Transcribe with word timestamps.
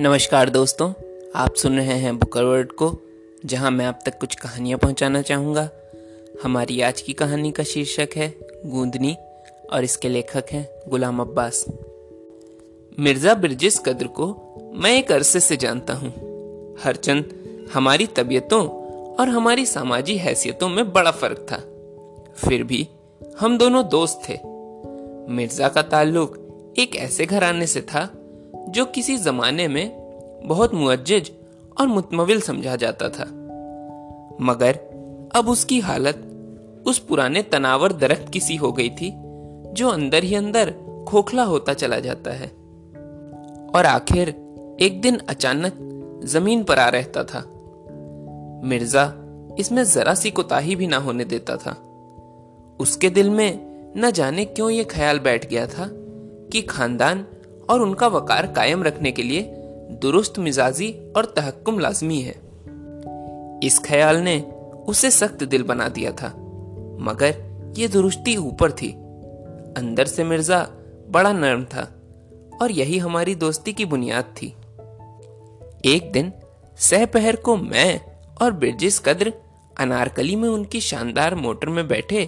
नमस्कार 0.00 0.50
दोस्तों, 0.50 0.92
आप 1.34 1.54
सुन 1.54 1.76
रहे 1.76 1.94
हैं 1.94 2.18
बुकर 2.18 2.44
वर्ड 2.44 2.72
को, 2.72 2.98
जहाँ 3.46 3.70
मैं 3.70 3.86
आप 3.86 4.00
तक 4.06 4.18
कुछ 4.18 4.34
कहानियाँ 4.34 4.78
पहुंचाना 4.78 5.22
चाहूँगा। 5.22 5.70
हमारी 6.44 6.80
आज 6.80 7.00
की 7.00 7.12
कहानी 7.12 7.52
का 7.52 7.62
शीर्षक 7.62 8.08
है 8.16 8.34
गूंदनी 8.66 9.16
और 9.72 9.84
इसके 9.84 10.08
लेखक 10.08 10.44
हैं 10.50 10.68
गुलाम 10.88 11.20
अब्बास। 11.20 11.64
मिर्ज़ा 12.98 13.34
बिरजिस 13.34 13.78
कद्र 13.78 14.06
को 14.06 14.28
मैं 14.74 14.98
एक 14.98 15.12
अरसे 15.12 15.40
से 15.40 15.56
जानता 15.56 15.94
हूँ। 15.94 16.10
हरचंद, 16.84 17.34
हमारी 17.74 18.06
तबीयतों 18.06 18.68
और 19.14 19.28
हमारी 19.28 19.66
सामाजिक 19.66 20.18
हैसियतों 20.18 20.68
में 20.68 20.92
बड़ा 20.92 21.10
फ़र्क 21.10 21.46
था। 21.52 21.56
फिर 22.48 22.62
भी 22.62 22.88
हम 23.40 23.58
दोनों 23.58 23.88
दोस्त 23.88 24.22
थे। 24.28 24.38
मिर्ज़ा 25.32 25.68
का 25.68 25.82
ताल्लुक 25.82 26.74
एक 26.78 26.96
ऐसे 26.96 27.26
घराने 27.26 27.66
से 27.66 27.80
था 27.80 28.19
जो 28.68 28.84
किसी 28.84 29.16
जमाने 29.16 29.68
में 29.68 30.00
बहुत 30.44 30.74
मुअज्जज 30.74 31.30
और 31.80 31.86
मुतमविल 31.86 32.40
समझा 32.40 32.76
जाता 32.76 33.08
था। 33.08 33.24
मगर 34.40 34.74
अब 35.34 35.48
उसकी 35.48 35.80
हालत 35.80 36.26
उस 36.86 36.98
पुराने 36.98 37.42
तनावर 37.42 37.92
दरख्त 37.92 38.28
की 38.32 38.40
सी 38.40 38.56
हो 38.56 38.72
गई 38.72 38.90
थी, 38.90 39.12
जो 39.72 39.88
अंदर 39.88 40.24
ही 40.24 40.34
अंदर 40.34 40.74
खोखला 41.08 41.42
होता 41.42 41.74
चला 41.74 42.00
जाता 42.00 42.30
है। 42.30 42.46
और 43.74 43.86
आखिर 43.86 44.28
एक 44.80 45.00
दिन 45.00 45.20
अचानक 45.28 45.86
ज़मीन 46.24 46.64
पर 46.64 46.78
आ 46.78 46.88
रहता 46.88 47.24
था। 47.24 47.44
मिर्ज़ा 48.64 49.14
इसमें 49.58 49.84
जरा 49.84 50.14
सी 50.14 50.30
कोताही 50.30 50.76
भी 50.76 50.86
ना 50.86 50.96
होने 50.96 51.24
देता 51.24 51.56
था। 51.56 51.76
उसके 52.80 53.10
दिल 53.10 53.30
में 53.30 53.70
न 53.96 54.10
जाने 54.10 54.44
क्यों 54.44 54.70
ये 54.70 54.84
ख्याल 54.84 55.18
बैठ 55.18 55.50
गया 55.50 55.66
था 55.66 55.88
कि 56.52 56.62
खानदान 56.62 57.26
और 57.70 57.82
उनका 57.82 58.06
वकार 58.08 58.46
कायम 58.46 58.82
रखने 58.82 59.12
के 59.12 59.22
लिए 59.22 59.42
दुरुस्त 59.92 60.38
मिजाजी 60.38 60.92
और 61.16 61.24
तहक्कुम 61.36 61.78
लाजमी 61.78 62.20
है। 62.20 62.34
इस 63.62 63.78
ख्याल 63.84 64.16
ने 64.16 64.40
उसे 64.88 65.10
सख्त 65.10 65.44
दिल 65.44 65.62
बना 65.62 65.88
दिया 65.88 66.12
था, 66.12 66.28
मगर 67.00 67.74
ये 67.78 67.88
दुरुस्ती 67.88 68.36
ऊपर 68.36 68.72
थी। 68.72 68.90
अंदर 69.76 70.06
से 70.06 70.24
मिर्ज़ा 70.24 70.66
बड़ा 71.08 71.32
नरम 71.32 71.64
था 71.64 71.82
और 72.62 72.70
यही 72.70 72.98
हमारी 72.98 73.34
दोस्ती 73.34 73.72
की 73.72 73.84
बुनियाद 73.84 74.24
थी। 74.24 74.54
एक 75.84 76.10
दिन 76.12 76.32
सहपहर 76.78 77.36
को 77.36 77.56
मैं 77.56 78.00
और 78.42 78.52
बिरजिस 78.52 78.98
कद्र 78.98 79.32
अनारकली 79.80 80.36
में 80.36 80.48
उनकी 80.48 80.80
शानदार 80.80 81.34
मोटर 81.34 81.68
में 81.68 81.86
बैठे 81.88 82.22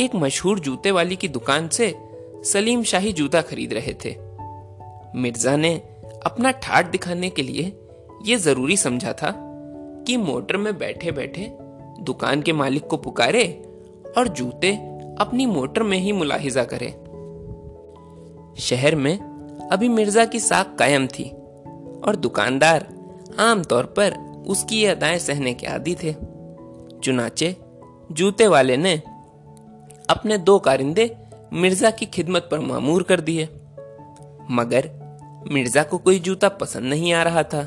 एक 0.00 0.14
मशहूर 0.14 0.58
जूते 0.60 0.90
वाली 0.90 1.16
की 1.16 1.28
दुकान 1.28 1.68
से 1.68 1.94
सलीम 2.44 2.82
शाही 2.82 3.12
जूता 3.12 3.40
खरीद 3.40 3.72
रहे 3.72 3.94
थे। 4.04 4.27
मिर्ज़ा 5.16 5.56
ने 5.56 5.74
अपना 6.26 6.50
ठाट 6.50 6.90
दिखाने 6.90 7.30
के 7.30 7.42
लिए 7.42 7.78
यह 8.26 8.38
ज़रूरी 8.38 8.76
समझा 8.76 9.12
था 9.12 9.30
कि 10.06 10.16
मोटर 10.16 10.56
में 10.56 10.78
बैठे 10.78 11.12
बैठे 11.12 11.52
दुकान 12.00 12.42
के 12.42 12.52
मालिक 12.52 12.86
को 12.86 12.96
पुकारे 12.96 13.62
और 14.18 14.28
जूते 14.28 14.74
अपनी 15.18 15.46
मोटर 15.46 15.82
में 15.82 15.98
ही 15.98 16.12
मुलाहिजा 16.12 16.64
करे। 16.64 16.90
शहर 18.58 18.94
में 18.94 19.18
अभी 19.72 19.88
मिर्ज़ा 19.88 20.24
की 20.24 20.40
साख 20.40 20.76
कायम 20.78 21.06
थी 21.06 21.30
और 22.04 22.16
दुकानदार 22.16 22.86
आमतौर 23.38 23.84
पर 23.84 24.14
उसकी 24.46 24.80
ये 24.80 24.86
अदाएँ 24.86 25.18
सहने 25.18 25.54
के 25.54 25.66
आदि 25.66 25.94
थे। 25.94 26.12
चुनाचे 27.02 27.56
जूते 28.12 28.46
वाले 28.46 28.76
ने 28.76 29.02
अपने 30.10 30.38
दो 30.38 30.58
कारिंदे 30.58 31.16
मिर्ज़ा 31.52 31.90
की 31.90 32.06
खिदमत 32.06 32.48
पर 32.50 32.60
मामूर 32.60 33.02
कर 33.02 33.20
दिए। 33.20 33.48
मगर 34.50 34.97
मिर्ज़ा 35.44 35.82
को 35.82 35.98
कोई 35.98 36.18
जूता 36.18 36.48
पसंद 36.48 36.84
नहीं 36.84 37.12
आ 37.12 37.22
रहा 37.22 37.42
था। 37.42 37.62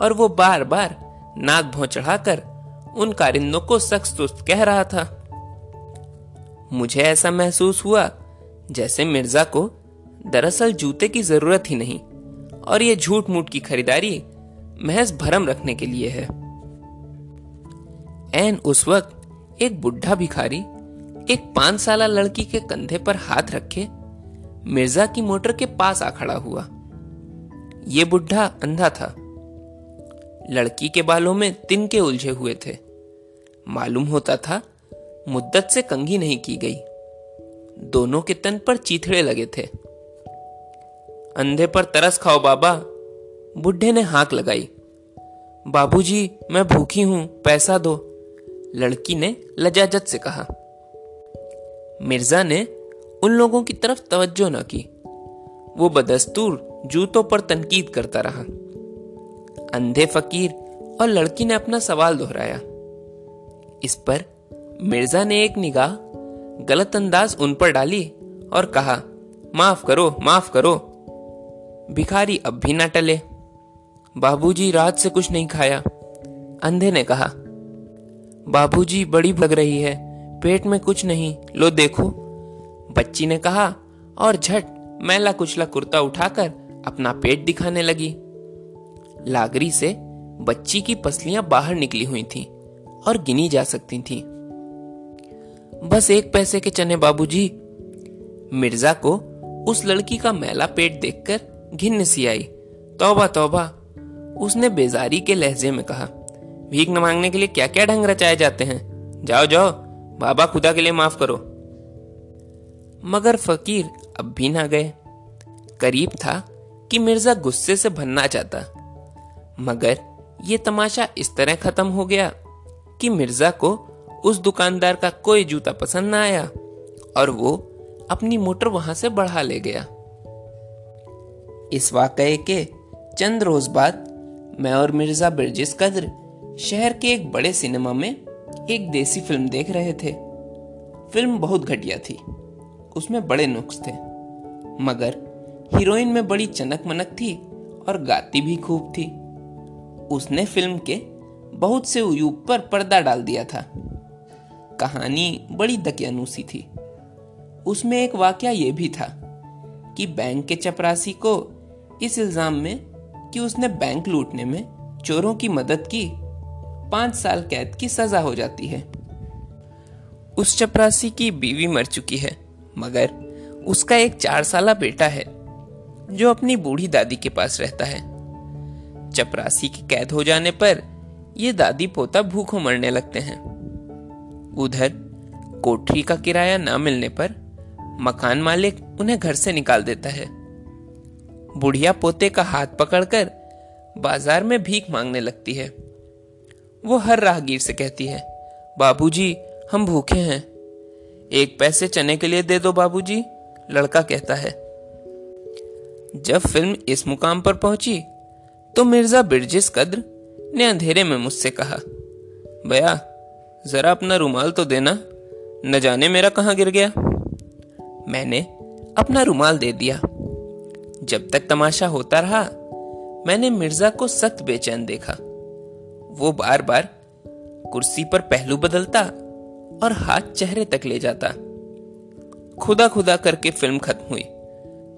और 0.00 0.12
वो 0.12 0.28
बार 0.28 0.64
बार 0.64 0.96
नाक 1.38 1.64
भौ 1.64 1.86
चढ़ाकर 1.86 2.42
उन 2.96 3.12
कारिंदों 3.12 3.60
को 3.60 3.78
सख्त 3.78 4.16
सुस्त 4.16 4.44
कह 4.48 4.62
रहा 4.64 4.84
था। 4.84 5.02
मुझे 6.72 7.02
ऐसा 7.02 7.30
महसूस 7.30 7.84
हुआ 7.84 8.10
जैसे 8.70 9.04
मिर्ज़ा 9.04 9.44
को 9.44 9.68
दरअसल 10.26 10.72
जूते 10.72 11.08
की 11.08 11.22
ज़रूरत 11.22 11.70
ही 11.70 11.76
नहीं 11.76 11.98
और 12.62 12.82
ये 12.82 12.96
झूठ 12.96 13.30
मूठ 13.30 13.48
की 13.48 13.60
खरीदारी 13.60 14.22
महज 14.82 15.12
भरम 15.20 15.46
रखने 15.46 15.74
के 15.74 15.86
लिए 15.86 16.08
है। 16.08 16.24
एन 18.34 18.56
उस 18.64 18.86
वक्त 18.88 19.62
एक 19.62 19.80
बुढ़ा 19.80 20.14
भिखारी 20.14 20.58
एक 21.32 21.52
पाँच 21.56 21.80
साल 21.80 22.02
लड़की 22.02 22.44
के 22.44 22.60
कंधे 22.60 22.98
पर 22.98 23.16
हाथ 23.16 23.50
रखे 23.50 23.86
मिर्ज़ा 24.66 25.06
की 25.06 25.22
मोटर 25.22 25.52
के 25.52 25.66
पास 25.66 26.02
आ 26.02 26.10
खड़ा 26.10 26.34
हुआ। 26.34 26.66
ये 27.88 28.04
बुढ़ा 28.04 28.54
अंधा 28.62 28.90
था। 28.90 29.14
लड़की 30.50 30.88
के 30.88 31.02
बालों 31.02 31.34
में 31.34 31.62
तिनके 31.62 32.00
उलझे 32.00 32.30
हुए 32.30 32.54
थे। 32.66 32.76
मालूम 33.68 34.04
होता 34.04 34.36
था, 34.36 34.62
मुद्दत 35.28 35.68
से 35.70 35.82
कंघी 35.82 36.18
नहीं 36.18 36.38
की 36.38 36.56
गई। 36.56 36.74
दोनों 37.84 38.22
के 38.22 38.34
तन 38.34 38.58
पर 38.58 38.76
चीथड़े 38.76 39.22
लगे 39.22 39.46
थे। 39.46 39.62
अंधे 41.36 41.66
पर 41.66 41.84
तरस 41.84 42.18
खाओ 42.18 42.40
बाबा, 42.40 42.82
बुढ़े 43.62 43.92
ने 43.92 44.00
हाक 44.00 44.32
लगाई। 44.32 44.68
बाबूजी, 45.66 46.30
मैं 46.50 46.68
भूखी 46.68 47.02
हूँ, 47.02 47.42
पैसा 47.42 47.78
दो। 47.78 48.12
लड़की 48.74 49.14
ने 49.14 49.36
लजाजत 49.58 50.04
से 50.04 50.18
कहा। 50.18 50.46
मिर्ज़ा 52.02 52.42
ने 52.42 52.64
उन 53.22 53.30
लोगों 53.30 53.62
की 53.62 53.72
तरफ़ 53.72 54.02
तवज्जो 54.10 54.48
न 54.48 54.62
की। 54.62 54.90
वो 55.76 55.88
बदस्तूर 55.88 56.65
जूतों 56.86 57.22
पर 57.22 57.40
तनकीद 57.40 57.88
करता 57.88 58.20
रहा। 58.20 58.40
अंधे 59.74 60.06
फकीर 60.06 60.50
और 61.00 61.08
लड़की 61.08 61.44
ने 61.44 61.54
अपना 61.54 61.78
सवाल 61.78 62.16
दोहराया। 62.16 62.60
इस 63.84 63.94
पर 63.94 64.24
मिर्ज़ा 64.82 65.24
ने 65.24 65.44
एक 65.44 65.58
निगाह 65.58 65.90
गलत 66.64 66.96
अंदाज 66.96 67.36
उन 67.40 67.54
पर 67.54 67.72
डाली 67.72 68.12
और 68.52 68.66
कहा, 68.66 69.02
माफ़ 69.54 69.86
करो 69.86 70.16
माफ़ 70.22 70.52
करो। 70.52 70.92
भिखारी 71.90 72.40
अब 72.46 72.54
भी 72.54 72.72
ना 72.72 72.86
टले। 72.86 73.20
बाबूजी 74.18 74.70
रात 74.70 74.98
से 74.98 75.08
कुछ 75.08 75.30
नहीं 75.30 75.46
खाया। 75.46 75.82
अंधे 76.62 76.90
ने 76.90 77.04
कहा, 77.04 77.30
बाबूजी 78.48 79.04
बड़ी 79.04 79.32
लग 79.32 79.52
रही 79.52 79.80
है, 79.80 79.96
पेट 80.40 80.66
में 80.66 80.80
कुछ 80.80 81.04
नहीं, 81.04 81.36
लो 81.56 81.70
देखो। 81.70 82.04
बच्ची 82.96 83.26
ने 83.26 83.38
कहा, 83.38 83.74
और 84.18 84.36
झट, 84.36 84.64
मैला 85.02 85.32
कुचला 85.32 85.64
कुर्ता 85.64 86.00
उठाकर 86.00 86.65
अपना 86.86 87.12
पेट 87.12 87.44
दिखाने 87.44 87.82
लगी। 87.82 88.16
लागरी 89.30 89.70
से 89.70 89.96
बच्ची 90.40 90.80
की 90.80 90.94
पसलियाँ 90.94 91.48
बाहर 91.48 91.74
निकली 91.74 92.04
हुई 92.04 92.22
थीं 92.22 92.44
और 93.02 93.22
गिनी 93.22 93.48
जा 93.48 93.64
सकती 93.64 93.98
थीं। 93.98 94.22
बस 95.88 96.10
एक 96.10 96.32
पैसे 96.32 96.60
के 96.60 96.70
चने 96.70 96.96
बाबूजी। 96.96 97.52
मिर्ज़ा 98.52 98.92
को 98.92 99.16
उस 99.68 99.86
लड़की 99.86 100.16
का 100.16 100.32
मैला 100.32 100.66
पेट 100.66 101.00
देखकर 101.00 101.70
घिन 101.74 102.04
सी 102.04 102.26
आई। 102.26 102.42
तौबा 103.00 103.26
तौबा, 103.26 103.64
उसने 104.40 104.68
बेजारी 104.68 105.20
के 105.20 105.34
लहजे 105.34 105.70
में 105.70 105.84
कहा, 105.84 106.04
भीख 106.70 106.88
न 106.88 106.98
मांगने 106.98 107.30
के 107.30 107.38
लिए 107.38 107.46
क्या 107.46 107.66
क्या 107.66 107.86
ढंग 107.86 108.04
रचाए 108.04 108.36
जाते 108.36 108.64
हैं? 108.64 108.96
जाओ 109.24 109.46
जाओ, 109.46 109.70
बाबा 110.18 110.46
खुदा 110.46 110.72
के 110.72 110.80
लिए 110.80 110.92
माफ़ 110.92 111.18
करो। 111.18 111.36
मगर 113.04 113.36
फकीर 113.36 113.90
अब 114.18 114.34
भी 114.36 114.48
ना 114.48 114.66
गए। 114.66 114.92
करीब 115.80 116.10
था 116.10 116.55
कि 116.90 116.98
मिर्ज़ा 116.98 117.34
गुस्से 117.34 117.76
से 117.76 117.88
भनना 117.88 118.26
चाहता। 118.26 118.58
मगर 119.60 119.98
ये 120.44 120.58
तमाशा 120.58 121.08
इस 121.18 121.34
तरह 121.36 121.54
खत्म 121.54 121.86
हो 121.86 122.06
गया 122.06 122.28
कि 123.00 123.08
मिर्ज़ा 123.08 123.50
को 123.50 123.72
उस 124.24 124.38
दुकानदार 124.38 124.96
का 124.96 125.10
कोई 125.24 125.44
जूता 125.44 125.72
पसंद 125.72 126.10
ना 126.10 126.22
आया 126.22 126.42
और 127.16 127.30
वो 127.30 127.56
अपनी 128.10 128.36
मोटर 128.38 128.68
वहाँ 128.68 128.94
से 128.94 129.08
बढ़ा 129.08 129.42
ले 129.42 129.60
गया। 129.60 129.80
इस 131.72 131.90
वाकये 131.92 132.36
के 132.50 132.64
चंद 133.18 133.42
रोज 133.42 133.66
बाद 133.68 134.04
मैं 134.60 134.72
और 134.72 134.92
मिर्ज़ा 134.92 135.30
बिरजिस 135.30 135.72
कद्र 135.74 136.10
शहर 136.60 136.92
के 136.92 137.12
एक 137.12 137.30
बड़े 137.32 137.52
सिनेमा 137.52 137.92
में 137.92 138.08
एक 138.70 138.90
देसी 138.90 139.20
फ़िल्म 139.20 139.48
देख 139.48 139.70
रहे 139.70 139.92
थे। 139.92 140.12
फ़िल्म 141.12 141.38
बहुत 141.38 141.64
घटिया 141.64 141.98
थी, 141.98 142.14
उसमें 142.96 143.26
बड़े 143.28 143.46
नुक्स 143.46 143.80
थे। 143.80 143.92
मगर 144.84 145.16
हीरोइन 145.74 146.08
में 146.08 146.28
बड़ी 146.28 146.46
चनक 146.46 146.86
मनक 146.86 147.06
थी 147.20 147.34
और 147.88 148.02
गाती 148.02 148.40
भी 148.40 148.56
खूब 148.56 148.92
थी। 148.98 149.04
उसने 150.14 150.44
फ़िल्म 150.44 150.78
के 150.90 150.96
बहुत 151.56 151.86
से 151.86 152.00
उयूब 152.00 152.44
पर 152.48 152.58
पर्दा 152.58 153.00
डाल 153.00 153.22
दिया 153.22 153.44
था। 153.44 153.64
कहानी 154.80 155.46
बड़ी 155.50 155.76
दकियानूसी 155.76 156.42
थी। 156.42 156.66
उसमें 157.66 158.02
एक 158.02 158.14
वाक्य 158.14 158.50
यह 158.50 158.72
भी 158.72 158.88
था 158.88 159.06
कि 159.96 160.06
बैंक 160.06 160.46
के 160.46 160.54
चपरासी 160.54 161.12
को 161.12 161.34
इस 162.02 162.18
इल्ज़ाम 162.18 162.54
में 162.54 162.78
कि 163.32 163.40
उसने 163.40 163.68
बैंक 163.68 164.08
लूटने 164.08 164.44
में 164.44 164.64
चोरों 165.04 165.34
की 165.34 165.48
मदद 165.48 165.86
की, 165.86 166.10
पाँच 166.90 167.14
साल 167.14 167.42
कैद 167.42 167.74
की 167.74 167.88
सजा 167.88 168.20
हो 168.20 168.34
जाती 168.34 168.66
है। 168.66 168.80
उस 170.38 170.56
चपरासी 170.58 171.10
की 171.10 171.30
बीवी 171.30 171.66
मर 171.66 171.86
चुकी 171.86 172.16
है, 172.16 172.36
मगर 172.78 173.10
उसका 173.66 173.96
एक 173.96 174.14
चार 174.14 174.42
साल 174.42 174.72
बेटा 174.74 175.06
है। 175.06 175.24
जो 176.10 176.30
अपनी 176.30 176.56
बूढ़ी 176.56 176.88
दादी 176.88 177.16
के 177.16 177.28
पास 177.28 177.60
रहता 177.60 177.84
है। 177.84 177.98
चपरासी 179.10 179.68
की 179.68 179.82
कैद 179.82 180.12
हो 180.12 180.24
जाने 180.24 180.50
पर 180.50 180.82
ये 181.36 181.52
दादी 181.52 181.86
पोता 181.86 182.22
भूखों 182.22 182.60
मरने 182.60 182.90
लगते 182.90 183.18
हैं। 183.18 183.38
उधर 184.56 184.92
कोठरी 185.64 186.02
का 186.02 186.16
किराया 186.16 186.58
ना 186.58 186.78
मिलने 186.78 187.08
पर 187.08 187.34
मकान 188.00 188.42
मालिक 188.42 188.82
उन्हें 189.00 189.18
घर 189.18 189.34
से 189.34 189.52
निकाल 189.52 189.82
देता 189.82 190.08
है। 190.08 190.26
बुढ़िया 191.56 191.92
पोते 191.92 192.28
का 192.28 192.42
हाथ 192.42 192.66
पकड़कर 192.66 193.30
बाज़ार 193.98 194.44
में 194.44 194.62
भीख 194.62 194.90
मांगने 194.90 195.20
लगती 195.20 195.54
है। 195.54 195.68
वो 196.84 196.98
हर 196.98 197.20
राहगीर 197.20 197.60
से 197.60 197.72
कहती 197.72 198.06
है, 198.06 198.20
बाबूजी, 198.78 199.36
हम 199.72 199.86
भूखे 199.86 200.18
हैं। 200.18 200.40
एक 201.32 201.56
पैसे 201.60 201.88
चने 201.88 202.16
के 202.16 202.26
लिए 202.26 202.42
दे 202.42 202.58
दो 202.58 202.72
बाबूजी, 202.72 203.24
लड़का 203.70 204.02
कहता 204.02 204.34
है। 204.34 204.65
जब 206.16 206.38
फ़िल्म 206.38 206.76
इस 206.88 207.06
मुकाम 207.08 207.40
पर 207.40 207.54
पहुँची 207.54 207.98
तो 208.74 208.84
मिर्ज़ा 208.84 209.22
बिरजिस 209.22 209.68
कद्र 209.68 210.02
ने 210.54 210.64
अंधेरे 210.64 211.04
में 211.04 211.16
मुझसे 211.16 211.50
कहा 211.50 211.76
बया 212.66 212.94
जरा 213.64 213.90
अपना 213.90 214.16
रुमाल 214.16 214.50
तो 214.50 214.64
देना, 214.64 214.98
न 215.66 215.78
जाने 215.82 216.08
मेरा 216.08 216.28
कहाँ 216.28 216.54
गिर 216.54 216.68
गया। 216.70 216.88
मैंने 218.08 218.40
अपना 218.98 219.22
रुमाल 219.22 219.58
दे 219.58 219.72
दिया। 219.72 220.00
जब 221.02 221.28
तक 221.32 221.48
तमाशा 221.50 221.86
होता 221.86 222.20
रहा, 222.20 222.42
मैंने 223.26 223.50
मिर्ज़ा 223.50 223.90
को 223.90 224.08
सख्त 224.08 224.42
बेचैन 224.42 224.86
देखा। 224.86 225.16
वो 226.18 226.32
बार 226.32 226.62
बार 226.62 226.88
कुर्सी 227.72 228.04
पर 228.04 228.20
पहलू 228.20 228.56
बदलता 228.56 229.02
और 229.82 229.92
हाथ 229.92 230.32
चेहरे 230.32 230.64
तक 230.64 230.84
ले 230.84 230.98
जाता। 230.98 231.32
खुदा 232.56 232.88
खुदा 232.88 233.16
करके 233.16 233.50
फ़िल्म 233.50 233.78
खत्म 233.78 234.04
हुई 234.10 234.24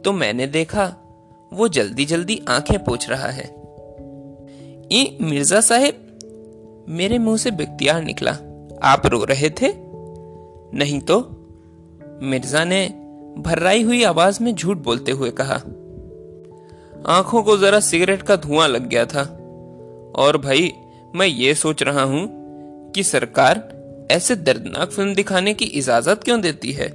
तो 0.04 0.12
मैंने 0.12 0.46
देखा 0.46 0.86
वो 1.52 1.68
जल्दी 1.68 2.04
जल्दी 2.04 2.42
आँखें 2.48 2.84
पोछ 2.84 3.10
रहा 3.10 3.28
है। 3.28 3.44
ई, 4.92 5.18
मिर्ज़ा 5.20 5.60
साहेब, 5.60 6.04
मेरे 6.88 7.18
मुँह 7.18 7.36
से 7.36 7.50
बिख्तियार 7.50 8.04
निकला। 8.04 8.30
आप 8.82 9.06
रो 9.06 9.24
रहे 9.24 9.50
थे? 9.50 9.72
नहीं 10.78 11.00
तो। 11.00 11.34
मिर्ज़ा 12.22 12.64
ने 12.64 12.88
भर्राई 13.38 13.82
हुई 13.82 14.02
आवाज़ 14.02 14.42
में 14.42 14.54
झूठ 14.54 14.76
बोलते 14.76 15.12
हुए 15.12 15.30
कहा। 15.30 15.54
आँखों 17.06 17.42
को 17.42 17.58
जरा 17.58 17.80
सिगरेट 17.80 18.22
का 18.22 18.36
धुआँ 18.36 18.68
लग 18.68 18.88
गया 18.88 19.06
था। 19.06 19.22
और 20.16 20.36
भाई, 20.36 20.72
मैं 21.16 21.26
ये 21.26 21.54
सोच 21.54 21.82
रहा 21.82 22.02
हूँ 22.02 22.28
कि 22.90 23.02
सरकार 23.02 23.78
ऐसे 24.10 24.36
दर्दनाक 24.36 24.90
फ़िल्म 24.90 25.14
दिखाने 25.14 25.54
की 25.54 25.64
इजाज़त 25.64 26.20
क्यों 26.24 26.40
देती 26.40 26.72
है? 26.72 26.88